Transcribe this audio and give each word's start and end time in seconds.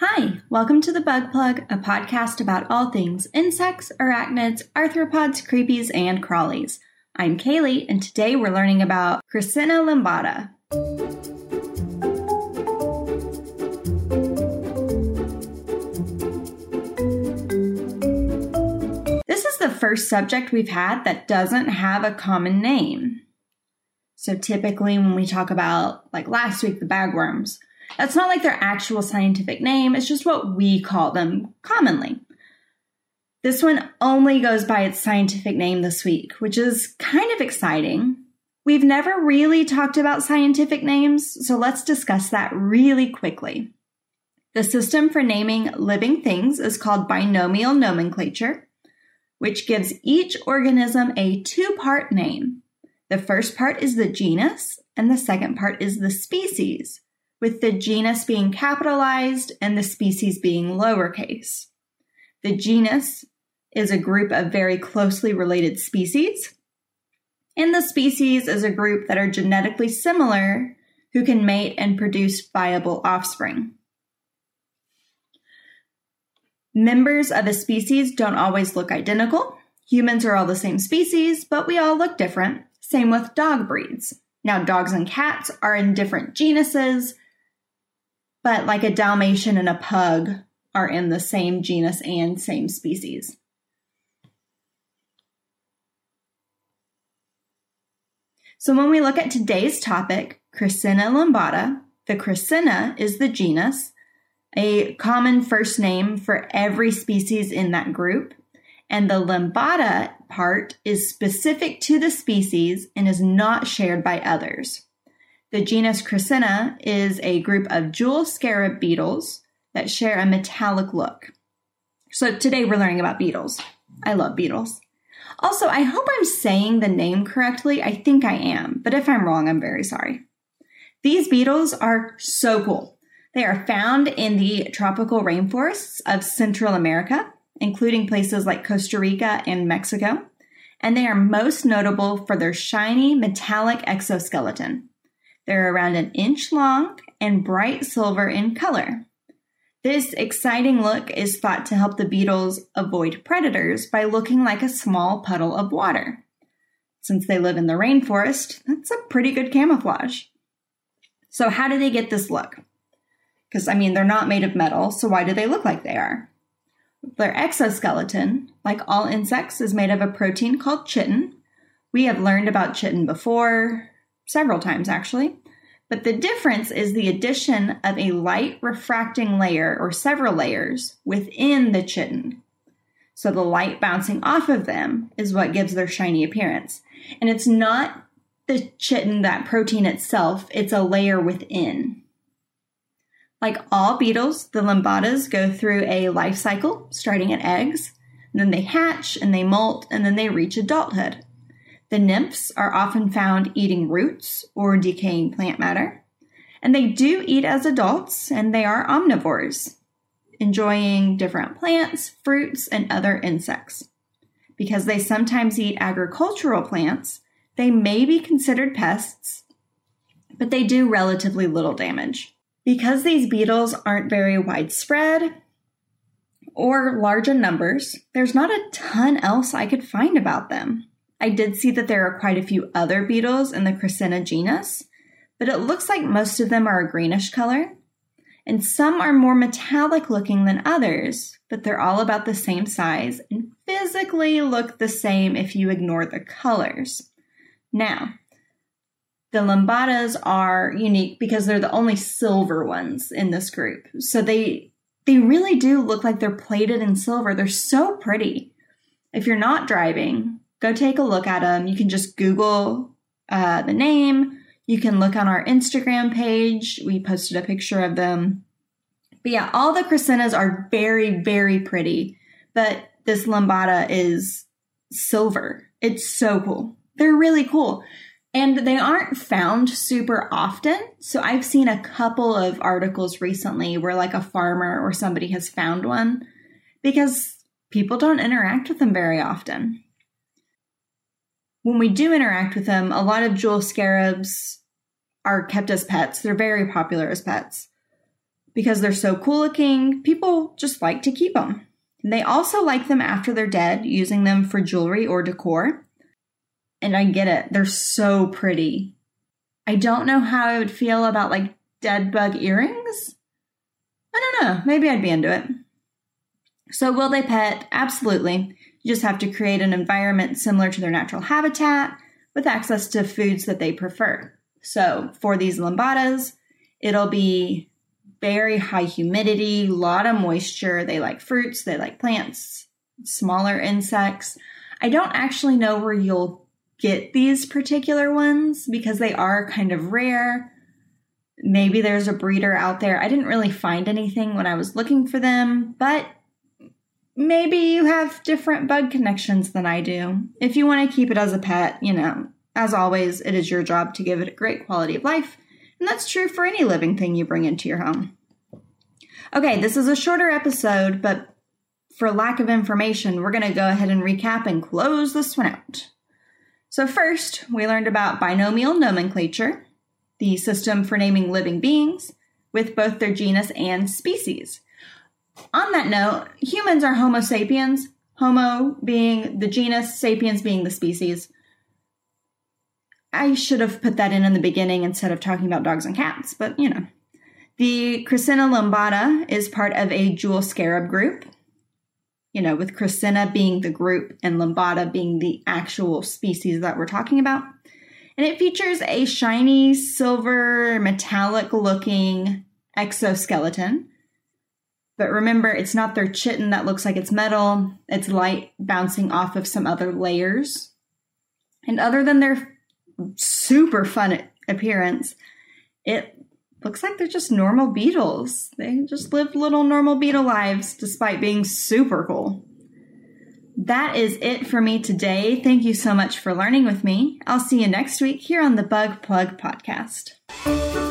Hi, 0.00 0.34
welcome 0.48 0.80
to 0.82 0.92
the 0.92 1.00
Bug 1.00 1.32
Plug, 1.32 1.62
a 1.68 1.76
podcast 1.76 2.40
about 2.40 2.68
all 2.70 2.92
things 2.92 3.26
insects, 3.34 3.90
arachnids, 3.98 4.62
arthropods, 4.76 5.44
creepies, 5.44 5.90
and 5.92 6.22
crawlies. 6.22 6.78
I'm 7.16 7.36
Kaylee, 7.36 7.84
and 7.88 8.00
today 8.00 8.36
we're 8.36 8.54
learning 8.54 8.80
about 8.80 9.24
Chrysina 9.26 9.82
limbata. 9.82 10.50
This 19.26 19.44
is 19.44 19.58
the 19.58 19.68
first 19.68 20.08
subject 20.08 20.52
we've 20.52 20.68
had 20.68 21.02
that 21.02 21.26
doesn't 21.26 21.66
have 21.66 22.04
a 22.04 22.12
common 22.12 22.62
name. 22.62 23.22
So 24.14 24.36
typically, 24.36 24.96
when 24.96 25.16
we 25.16 25.26
talk 25.26 25.50
about, 25.50 26.04
like 26.12 26.28
last 26.28 26.62
week, 26.62 26.78
the 26.78 26.86
bagworms, 26.86 27.58
that's 27.96 28.16
not 28.16 28.28
like 28.28 28.42
their 28.42 28.58
actual 28.60 29.02
scientific 29.02 29.60
name, 29.60 29.94
it's 29.94 30.08
just 30.08 30.26
what 30.26 30.54
we 30.54 30.80
call 30.80 31.12
them 31.12 31.54
commonly. 31.62 32.20
This 33.42 33.62
one 33.62 33.88
only 34.00 34.40
goes 34.40 34.64
by 34.64 34.82
its 34.82 35.00
scientific 35.00 35.56
name 35.56 35.82
this 35.82 36.04
week, 36.04 36.32
which 36.34 36.58
is 36.58 36.94
kind 36.98 37.30
of 37.32 37.40
exciting. 37.40 38.16
We've 38.64 38.84
never 38.84 39.24
really 39.24 39.64
talked 39.64 39.96
about 39.96 40.22
scientific 40.22 40.82
names, 40.82 41.46
so 41.46 41.56
let's 41.56 41.84
discuss 41.84 42.28
that 42.30 42.52
really 42.52 43.08
quickly. 43.08 43.72
The 44.54 44.64
system 44.64 45.08
for 45.08 45.22
naming 45.22 45.70
living 45.76 46.22
things 46.22 46.58
is 46.58 46.76
called 46.76 47.08
binomial 47.08 47.74
nomenclature, 47.74 48.68
which 49.38 49.68
gives 49.68 49.94
each 50.02 50.36
organism 50.46 51.12
a 51.16 51.42
two 51.42 51.76
part 51.80 52.10
name. 52.10 52.62
The 53.08 53.18
first 53.18 53.56
part 53.56 53.82
is 53.82 53.96
the 53.96 54.08
genus, 54.08 54.80
and 54.96 55.10
the 55.10 55.16
second 55.16 55.56
part 55.56 55.80
is 55.80 56.00
the 56.00 56.10
species 56.10 57.00
with 57.40 57.60
the 57.60 57.72
genus 57.72 58.24
being 58.24 58.52
capitalized 58.52 59.52
and 59.60 59.76
the 59.76 59.82
species 59.82 60.38
being 60.38 60.70
lowercase. 60.70 61.66
The 62.42 62.56
genus 62.56 63.24
is 63.72 63.90
a 63.90 63.98
group 63.98 64.32
of 64.32 64.52
very 64.52 64.78
closely 64.78 65.32
related 65.32 65.78
species, 65.78 66.54
and 67.56 67.74
the 67.74 67.82
species 67.82 68.48
is 68.48 68.62
a 68.62 68.70
group 68.70 69.08
that 69.08 69.18
are 69.18 69.30
genetically 69.30 69.88
similar 69.88 70.76
who 71.12 71.24
can 71.24 71.44
mate 71.44 71.74
and 71.78 71.98
produce 71.98 72.48
viable 72.50 73.00
offspring. 73.04 73.72
Members 76.74 77.32
of 77.32 77.46
a 77.46 77.52
species 77.52 78.14
don't 78.14 78.36
always 78.36 78.76
look 78.76 78.92
identical. 78.92 79.56
Humans 79.90 80.24
are 80.24 80.36
all 80.36 80.46
the 80.46 80.54
same 80.54 80.78
species, 80.78 81.44
but 81.44 81.66
we 81.66 81.78
all 81.78 81.98
look 81.98 82.16
different. 82.16 82.62
Same 82.80 83.10
with 83.10 83.34
dog 83.34 83.66
breeds. 83.66 84.14
Now, 84.44 84.62
dogs 84.62 84.92
and 84.92 85.06
cats 85.06 85.50
are 85.60 85.74
in 85.74 85.94
different 85.94 86.34
genuses, 86.34 87.14
but 88.48 88.64
like 88.64 88.82
a 88.82 88.90
Dalmatian 88.90 89.58
and 89.58 89.68
a 89.68 89.74
pug 89.74 90.30
are 90.74 90.88
in 90.88 91.10
the 91.10 91.20
same 91.20 91.62
genus 91.62 92.00
and 92.00 92.40
same 92.40 92.66
species. 92.66 93.36
So 98.56 98.74
when 98.74 98.88
we 98.88 99.02
look 99.02 99.18
at 99.18 99.30
today's 99.30 99.80
topic, 99.80 100.40
Chrysina 100.56 101.10
limbata, 101.10 101.82
the 102.06 102.16
Chrysina 102.16 102.98
is 102.98 103.18
the 103.18 103.28
genus, 103.28 103.92
a 104.56 104.94
common 104.94 105.42
first 105.42 105.78
name 105.78 106.16
for 106.16 106.48
every 106.52 106.90
species 106.90 107.52
in 107.52 107.72
that 107.72 107.92
group, 107.92 108.32
and 108.88 109.10
the 109.10 109.22
limbata 109.22 110.14
part 110.30 110.78
is 110.86 111.10
specific 111.10 111.82
to 111.82 111.98
the 111.98 112.10
species 112.10 112.86
and 112.96 113.06
is 113.06 113.20
not 113.20 113.66
shared 113.66 114.02
by 114.02 114.20
others. 114.20 114.87
The 115.50 115.64
genus 115.64 116.02
Chrysina 116.02 116.76
is 116.80 117.20
a 117.22 117.40
group 117.40 117.68
of 117.70 117.90
jewel 117.90 118.26
scarab 118.26 118.80
beetles 118.80 119.40
that 119.72 119.88
share 119.88 120.18
a 120.18 120.26
metallic 120.26 120.92
look. 120.92 121.32
So 122.10 122.36
today 122.36 122.66
we're 122.66 122.78
learning 122.78 123.00
about 123.00 123.18
beetles. 123.18 123.58
I 124.04 124.12
love 124.12 124.36
beetles. 124.36 124.78
Also, 125.38 125.66
I 125.66 125.82
hope 125.82 126.06
I'm 126.06 126.24
saying 126.26 126.80
the 126.80 126.88
name 126.88 127.24
correctly. 127.24 127.82
I 127.82 127.94
think 127.94 128.26
I 128.26 128.34
am, 128.34 128.80
but 128.84 128.92
if 128.92 129.08
I'm 129.08 129.24
wrong, 129.24 129.48
I'm 129.48 129.60
very 129.60 129.84
sorry. 129.84 130.20
These 131.02 131.28
beetles 131.28 131.72
are 131.72 132.14
so 132.18 132.62
cool. 132.62 132.98
They 133.34 133.44
are 133.44 133.66
found 133.66 134.08
in 134.08 134.36
the 134.36 134.68
tropical 134.72 135.22
rainforests 135.22 136.00
of 136.04 136.24
Central 136.24 136.74
America, 136.74 137.32
including 137.58 138.06
places 138.06 138.44
like 138.44 138.66
Costa 138.66 138.98
Rica 138.98 139.42
and 139.46 139.66
Mexico, 139.66 140.26
and 140.80 140.94
they 140.94 141.06
are 141.06 141.14
most 141.14 141.64
notable 141.64 142.26
for 142.26 142.36
their 142.36 142.52
shiny 142.52 143.14
metallic 143.14 143.80
exoskeleton. 143.86 144.90
They're 145.48 145.72
around 145.72 145.94
an 145.96 146.10
inch 146.12 146.52
long 146.52 147.00
and 147.22 147.42
bright 147.42 147.86
silver 147.86 148.28
in 148.28 148.54
color. 148.54 149.06
This 149.82 150.12
exciting 150.12 150.82
look 150.82 151.10
is 151.10 151.38
thought 151.38 151.64
to 151.66 151.74
help 151.74 151.96
the 151.96 152.04
beetles 152.04 152.66
avoid 152.74 153.24
predators 153.24 153.86
by 153.86 154.04
looking 154.04 154.44
like 154.44 154.60
a 154.62 154.68
small 154.68 155.22
puddle 155.22 155.56
of 155.56 155.72
water. 155.72 156.22
Since 157.00 157.26
they 157.26 157.38
live 157.38 157.56
in 157.56 157.66
the 157.66 157.78
rainforest, 157.78 158.60
that's 158.66 158.90
a 158.90 159.08
pretty 159.08 159.32
good 159.32 159.50
camouflage. 159.50 160.24
So, 161.30 161.48
how 161.48 161.66
do 161.66 161.78
they 161.78 161.88
get 161.88 162.10
this 162.10 162.28
look? 162.28 162.56
Because, 163.48 163.68
I 163.68 163.72
mean, 163.72 163.94
they're 163.94 164.04
not 164.04 164.28
made 164.28 164.44
of 164.44 164.54
metal, 164.54 164.90
so 164.90 165.08
why 165.08 165.24
do 165.24 165.32
they 165.32 165.46
look 165.46 165.64
like 165.64 165.82
they 165.82 165.96
are? 165.96 166.30
Their 167.16 167.34
exoskeleton, 167.34 168.52
like 168.66 168.82
all 168.86 169.06
insects, 169.06 169.62
is 169.62 169.72
made 169.72 169.88
of 169.88 170.02
a 170.02 170.08
protein 170.08 170.58
called 170.58 170.86
chitin. 170.86 171.36
We 171.90 172.04
have 172.04 172.20
learned 172.20 172.48
about 172.48 172.74
chitin 172.74 173.06
before, 173.06 173.88
several 174.28 174.60
times 174.60 174.88
actually. 174.88 175.36
But 175.88 176.04
the 176.04 176.12
difference 176.12 176.70
is 176.70 176.92
the 176.92 177.08
addition 177.08 177.78
of 177.82 177.98
a 177.98 178.12
light 178.12 178.58
refracting 178.60 179.38
layer 179.38 179.76
or 179.80 179.90
several 179.90 180.34
layers 180.34 180.96
within 181.04 181.72
the 181.72 181.82
chitin. 181.82 182.42
So 183.14 183.32
the 183.32 183.42
light 183.42 183.80
bouncing 183.80 184.22
off 184.22 184.48
of 184.48 184.66
them 184.66 185.10
is 185.16 185.34
what 185.34 185.52
gives 185.52 185.74
their 185.74 185.88
shiny 185.88 186.22
appearance. 186.22 186.82
And 187.20 187.28
it's 187.28 187.46
not 187.46 188.04
the 188.46 188.70
chitin, 188.78 189.22
that 189.22 189.46
protein 189.46 189.86
itself, 189.86 190.46
it's 190.50 190.72
a 190.72 190.82
layer 190.82 191.20
within. 191.20 192.02
Like 193.40 193.58
all 193.72 193.96
beetles, 193.96 194.48
the 194.48 194.60
limbatas 194.60 195.30
go 195.30 195.50
through 195.50 195.84
a 195.86 196.10
life 196.10 196.36
cycle 196.36 196.88
starting 196.90 197.32
at 197.32 197.44
eggs, 197.44 197.92
then 198.34 198.50
they 198.50 198.60
hatch 198.60 199.16
and 199.20 199.34
they 199.34 199.44
molt, 199.44 199.86
and 199.90 200.04
then 200.04 200.16
they 200.16 200.28
reach 200.28 200.56
adulthood. 200.56 201.24
The 201.90 201.98
nymphs 201.98 202.52
are 202.56 202.74
often 202.74 203.10
found 203.10 203.52
eating 203.54 203.88
roots 203.88 204.44
or 204.54 204.76
decaying 204.76 205.32
plant 205.32 205.58
matter, 205.58 206.04
and 206.62 206.74
they 206.74 206.88
do 206.88 207.24
eat 207.26 207.44
as 207.44 207.64
adults, 207.64 208.30
and 208.30 208.54
they 208.54 208.64
are 208.64 208.86
omnivores, 208.86 209.76
enjoying 210.38 211.16
different 211.16 211.58
plants, 211.58 212.10
fruits, 212.22 212.68
and 212.68 212.90
other 212.92 213.18
insects. 213.18 213.88
Because 214.56 214.84
they 214.84 214.98
sometimes 214.98 215.58
eat 215.58 215.78
agricultural 215.80 216.62
plants, 216.62 217.20
they 217.56 217.70
may 217.70 218.04
be 218.04 218.20
considered 218.20 218.74
pests, 218.74 219.44
but 220.36 220.50
they 220.50 220.64
do 220.64 220.88
relatively 220.88 221.46
little 221.46 221.74
damage. 221.74 222.36
Because 222.64 223.02
these 223.02 223.30
beetles 223.30 223.74
aren't 223.86 224.10
very 224.10 224.38
widespread 224.38 225.42
or 226.54 226.98
large 227.00 227.28
in 227.28 227.40
numbers, 227.40 227.96
there's 228.12 228.34
not 228.34 228.50
a 228.50 228.68
ton 228.72 229.16
else 229.18 229.54
I 229.54 229.66
could 229.66 229.88
find 229.88 230.18
about 230.18 230.50
them. 230.50 230.87
I 231.20 231.30
did 231.30 231.56
see 231.56 231.70
that 231.72 231.88
there 231.88 232.06
are 232.06 232.18
quite 232.18 232.38
a 232.38 232.42
few 232.42 232.70
other 232.74 233.04
beetles 233.04 233.52
in 233.52 233.64
the 233.64 233.72
Chrysina 233.72 234.24
genus, 234.24 234.84
but 235.38 235.48
it 235.48 235.58
looks 235.58 235.88
like 235.88 236.02
most 236.02 236.40
of 236.40 236.48
them 236.48 236.66
are 236.66 236.80
a 236.80 236.90
greenish 236.90 237.30
color. 237.30 237.74
And 238.46 238.64
some 238.64 239.00
are 239.00 239.12
more 239.12 239.34
metallic 239.34 240.08
looking 240.08 240.46
than 240.46 240.62
others, 240.64 241.38
but 241.50 241.64
they're 241.64 241.80
all 241.80 242.00
about 242.00 242.24
the 242.24 242.34
same 242.34 242.64
size 242.64 243.20
and 243.30 243.52
physically 243.66 244.40
look 244.40 244.78
the 244.78 244.88
same 244.88 245.36
if 245.36 245.54
you 245.54 245.68
ignore 245.68 246.06
the 246.06 246.20
colors. 246.20 247.10
Now, 247.72 248.14
the 249.32 249.40
limbatas 249.40 250.16
are 250.22 250.72
unique 250.74 251.18
because 251.18 251.44
they're 251.44 251.60
the 251.60 251.70
only 251.70 251.96
silver 251.96 252.64
ones 252.64 253.12
in 253.12 253.30
this 253.30 253.50
group. 253.50 253.86
So 253.98 254.22
they 254.22 254.72
they 255.04 255.18
really 255.18 255.56
do 255.56 255.82
look 255.82 256.04
like 256.04 256.20
they're 256.20 256.30
plated 256.30 256.80
in 256.80 256.96
silver. 256.96 257.34
They're 257.34 257.48
so 257.48 257.96
pretty. 257.96 258.52
If 259.12 259.26
you're 259.26 259.36
not 259.36 259.66
driving, 259.66 260.37
go 260.60 260.72
take 260.72 260.98
a 260.98 261.02
look 261.02 261.26
at 261.26 261.42
them. 261.42 261.66
You 261.66 261.76
can 261.76 261.88
just 261.88 262.16
Google 262.16 262.94
uh, 263.28 263.62
the 263.62 263.72
name. 263.72 264.38
You 264.66 264.80
can 264.80 265.00
look 265.00 265.16
on 265.16 265.28
our 265.28 265.44
Instagram 265.44 266.14
page. 266.14 266.80
We 266.84 267.00
posted 267.00 267.36
a 267.36 267.46
picture 267.46 267.82
of 267.82 267.96
them. 267.96 268.44
But 269.22 269.32
yeah, 269.32 269.50
all 269.52 269.72
the 269.72 269.82
crescentas 269.82 270.36
are 270.36 270.68
very, 270.70 271.22
very 271.22 271.60
pretty. 271.60 272.18
But 272.54 272.90
this 273.04 273.26
limbata 273.26 273.88
is 273.88 274.44
silver. 274.92 275.66
It's 275.80 276.08
so 276.08 276.40
cool. 276.40 276.76
They're 276.96 277.16
really 277.16 277.44
cool. 277.44 277.82
And 278.34 278.66
they 278.66 278.76
aren't 278.76 279.16
found 279.16 279.70
super 279.70 280.28
often. 280.30 280.78
So 281.00 281.20
I've 281.20 281.44
seen 281.44 281.68
a 281.68 281.80
couple 281.80 282.34
of 282.36 282.60
articles 282.60 283.20
recently 283.20 283.78
where 283.78 283.94
like 283.94 284.14
a 284.14 284.20
farmer 284.20 284.80
or 284.80 284.92
somebody 284.92 285.28
has 285.28 285.48
found 285.48 285.86
one 285.86 286.26
because 286.82 287.36
people 287.70 287.96
don't 287.96 288.20
interact 288.20 288.68
with 288.68 288.78
them 288.78 288.92
very 288.92 289.20
often 289.20 289.82
when 291.68 291.78
we 291.78 291.90
do 291.90 292.14
interact 292.14 292.54
with 292.54 292.64
them, 292.64 292.92
a 292.92 293.02
lot 293.02 293.22
of 293.22 293.34
jewel 293.34 293.60
scarabs 293.60 294.60
are 295.26 295.44
kept 295.44 295.68
as 295.68 295.84
pets. 295.84 296.22
They're 296.22 296.34
very 296.34 296.72
popular 296.72 297.10
as 297.10 297.20
pets 297.20 297.68
Because 298.54 298.80
they're 298.80 298.92
so 298.94 299.16
cool 299.16 299.40
looking, 299.40 300.02
people 300.02 300.54
just 300.58 300.80
like 300.80 301.02
to 301.02 301.12
keep 301.12 301.34
them. 301.34 301.66
And 302.02 302.10
they 302.10 302.22
also 302.22 302.64
like 302.64 302.88
them 302.88 303.02
after 303.02 303.34
they're 303.34 303.46
dead, 303.46 303.84
using 303.84 304.24
them 304.24 304.44
for 304.44 304.62
jewelry 304.62 305.06
or 305.06 305.22
decor. 305.22 305.84
And 306.80 306.96
I 306.96 307.04
get 307.04 307.28
it, 307.28 307.52
they're 307.52 307.66
so 307.66 308.28
pretty. 308.28 308.94
I 309.66 309.76
don't 309.76 310.06
know 310.06 310.20
how 310.20 310.46
I 310.46 310.58
would 310.58 310.70
feel 310.70 311.04
about 311.04 311.30
like 311.30 311.54
dead 311.82 312.10
bug 312.10 312.36
earrings. 312.36 313.16
I 314.14 314.20
don't 314.20 314.42
know, 314.42 314.62
maybe 314.64 314.88
I'd 314.88 315.02
be 315.02 315.10
into 315.10 315.30
it. 315.30 315.44
So, 316.70 316.92
will 316.92 317.10
they 317.10 317.22
pet? 317.22 317.68
Absolutely. 317.72 318.56
You 318.88 318.94
just 318.94 319.04
have 319.04 319.18
to 319.18 319.30
create 319.30 319.60
an 319.60 319.74
environment 319.74 320.38
similar 320.38 320.70
to 320.70 320.80
their 320.80 320.90
natural 320.90 321.20
habitat 321.20 321.98
with 322.34 322.46
access 322.46 322.88
to 322.88 323.04
foods 323.04 323.44
that 323.44 323.58
they 323.58 323.70
prefer. 323.70 324.32
So, 324.62 325.10
for 325.20 325.36
these 325.36 325.58
limbatas, 325.58 326.32
it'll 326.80 327.08
be 327.08 327.68
very 328.22 328.56
high 328.56 328.84
humidity, 328.84 329.66
a 329.66 329.72
lot 329.74 330.06
of 330.06 330.18
moisture. 330.18 330.86
They 330.86 331.00
like 331.00 331.20
fruits, 331.20 331.64
they 331.64 331.76
like 331.76 331.98
plants, 331.98 332.68
smaller 333.04 333.60
insects. 333.60 334.38
I 334.80 334.88
don't 334.88 335.12
actually 335.12 335.58
know 335.58 335.78
where 335.78 335.92
you'll 335.92 336.48
get 336.78 337.12
these 337.12 337.44
particular 337.44 338.10
ones 338.10 338.66
because 338.66 338.98
they 338.98 339.12
are 339.12 339.50
kind 339.50 339.70
of 339.70 339.92
rare. 339.92 340.50
Maybe 341.40 341.82
there's 341.82 342.08
a 342.08 342.14
breeder 342.14 342.56
out 342.56 342.80
there. 342.80 343.02
I 343.02 343.08
didn't 343.08 343.26
really 343.26 343.50
find 343.50 343.86
anything 343.86 344.34
when 344.34 344.46
I 344.46 344.54
was 344.54 344.74
looking 344.74 345.06
for 345.06 345.20
them, 345.20 345.74
but 345.78 346.06
maybe 347.18 347.56
you 347.56 347.84
have 347.84 348.22
different 348.22 348.68
bug 348.68 348.92
connections 348.92 349.50
than 349.50 349.66
I 349.66 349.80
do. 349.80 350.22
If 350.40 350.56
you 350.56 350.66
want 350.66 350.88
to 350.88 350.96
keep 350.96 351.10
it 351.10 351.18
as 351.18 351.32
a 351.32 351.38
pet, 351.38 351.82
you 351.82 351.92
know, 351.92 352.28
as 352.54 352.72
always, 352.72 353.20
it 353.20 353.34
is 353.34 353.50
your 353.50 353.64
job 353.64 353.92
to 353.94 354.04
give 354.04 354.20
it 354.20 354.28
a 354.28 354.32
great 354.32 354.66
quality 354.66 354.94
of 354.94 355.04
life, 355.04 355.36
and 355.80 355.88
that's 355.88 356.08
true 356.08 356.28
for 356.28 356.46
any 356.46 356.62
living 356.62 356.96
thing 356.96 357.16
you 357.16 357.24
bring 357.24 357.44
into 357.44 357.68
your 357.68 357.78
home. 357.78 358.16
Okay, 359.34 359.60
this 359.60 359.76
is 359.76 359.88
a 359.88 359.96
shorter 359.96 360.30
episode, 360.30 361.02
but 361.02 361.34
for 361.96 362.12
lack 362.12 362.38
of 362.38 362.48
information, 362.48 363.20
we're 363.20 363.32
going 363.32 363.42
to 363.42 363.52
go 363.52 363.68
ahead 363.68 363.90
and 363.90 364.02
recap 364.02 364.46
and 364.46 364.62
close 364.62 365.12
this 365.12 365.36
one 365.36 365.48
out. 365.48 365.90
So, 366.70 366.86
first, 366.86 367.44
we 367.52 367.66
learned 367.66 367.88
about 367.88 368.20
binomial 368.20 368.74
nomenclature, 368.74 369.66
the 370.20 370.36
system 370.36 370.84
for 370.84 370.96
naming 370.96 371.32
living 371.32 371.58
beings 371.58 372.12
with 372.52 372.76
both 372.76 373.00
their 373.00 373.12
genus 373.12 373.50
and 373.52 373.90
species. 373.90 374.60
On 375.52 375.72
that 375.72 375.88
note, 375.88 376.28
humans 376.40 376.84
are 376.84 376.94
Homo 376.94 377.20
sapiens, 377.20 377.88
Homo 378.14 378.76
being 378.84 379.38
the 379.38 379.48
genus, 379.48 379.98
sapiens 379.98 380.42
being 380.42 380.64
the 380.64 380.70
species. 380.70 381.28
I 383.12 383.34
should 383.34 383.60
have 383.60 383.80
put 383.80 383.96
that 383.96 384.12
in 384.12 384.24
in 384.24 384.34
the 384.34 384.40
beginning 384.40 384.84
instead 384.84 385.12
of 385.12 385.20
talking 385.20 385.46
about 385.46 385.62
dogs 385.62 385.86
and 385.86 385.96
cats, 385.96 386.34
but 386.34 386.58
you 386.58 386.68
know. 386.68 386.86
The 387.56 388.06
Chrysina 388.08 388.48
limbata 388.48 389.28
is 389.28 389.48
part 389.48 389.72
of 389.72 389.90
a 389.90 390.14
jewel 390.14 390.42
scarab 390.42 390.88
group, 390.88 391.24
you 392.32 392.40
know, 392.40 392.54
with 392.54 392.76
Chrysina 392.76 393.32
being 393.32 393.62
the 393.62 393.70
group 393.70 394.16
and 394.22 394.36
limbata 394.36 394.92
being 394.92 395.18
the 395.18 395.42
actual 395.44 396.02
species 396.02 396.60
that 396.60 396.78
we're 396.78 396.86
talking 396.86 397.18
about. 397.18 397.42
And 398.16 398.24
it 398.26 398.38
features 398.38 398.80
a 398.82 399.04
shiny 399.06 399.74
silver 399.74 400.78
metallic 400.78 401.52
looking 401.52 402.44
exoskeleton 402.76 403.88
but 404.98 405.10
remember, 405.10 405.48
it's 405.48 405.74
not 405.74 405.94
their 405.94 406.08
chitin 406.08 406.50
that 406.50 406.66
looks 406.66 406.84
like 406.84 406.96
it's 406.96 407.12
metal, 407.12 407.72
it's 407.88 408.08
light 408.08 408.52
bouncing 408.58 409.12
off 409.12 409.36
of 409.36 409.46
some 409.46 409.66
other 409.66 409.92
layers. 409.92 410.72
And 411.66 411.78
other 411.78 412.02
than 412.02 412.20
their 412.20 412.58
super 413.14 413.84
fun 413.84 414.28
appearance, 414.48 415.14
it 415.84 416.16
looks 416.64 416.82
like 416.82 416.98
they're 416.98 417.06
just 417.06 417.30
normal 417.30 417.68
beetles. 417.68 418.50
They 418.58 418.80
just 418.88 419.12
live 419.12 419.34
little 419.34 419.62
normal 419.62 419.96
beetle 419.96 420.24
lives 420.24 420.74
despite 420.74 421.20
being 421.20 421.44
super 421.44 422.04
cool. 422.04 422.44
That 423.56 423.96
is 423.96 424.18
it 424.20 424.46
for 424.46 424.60
me 424.60 424.80
today. 424.80 425.40
Thank 425.42 425.62
you 425.64 425.74
so 425.74 425.94
much 425.94 426.18
for 426.18 426.34
learning 426.34 426.64
with 426.64 426.84
me. 426.84 427.20
I'll 427.26 427.40
see 427.40 427.60
you 427.60 427.68
next 427.68 428.00
week 428.00 428.20
here 428.20 428.42
on 428.42 428.56
the 428.56 428.62
Bug 428.62 429.02
Plug 429.02 429.38
Podcast. 429.38 430.87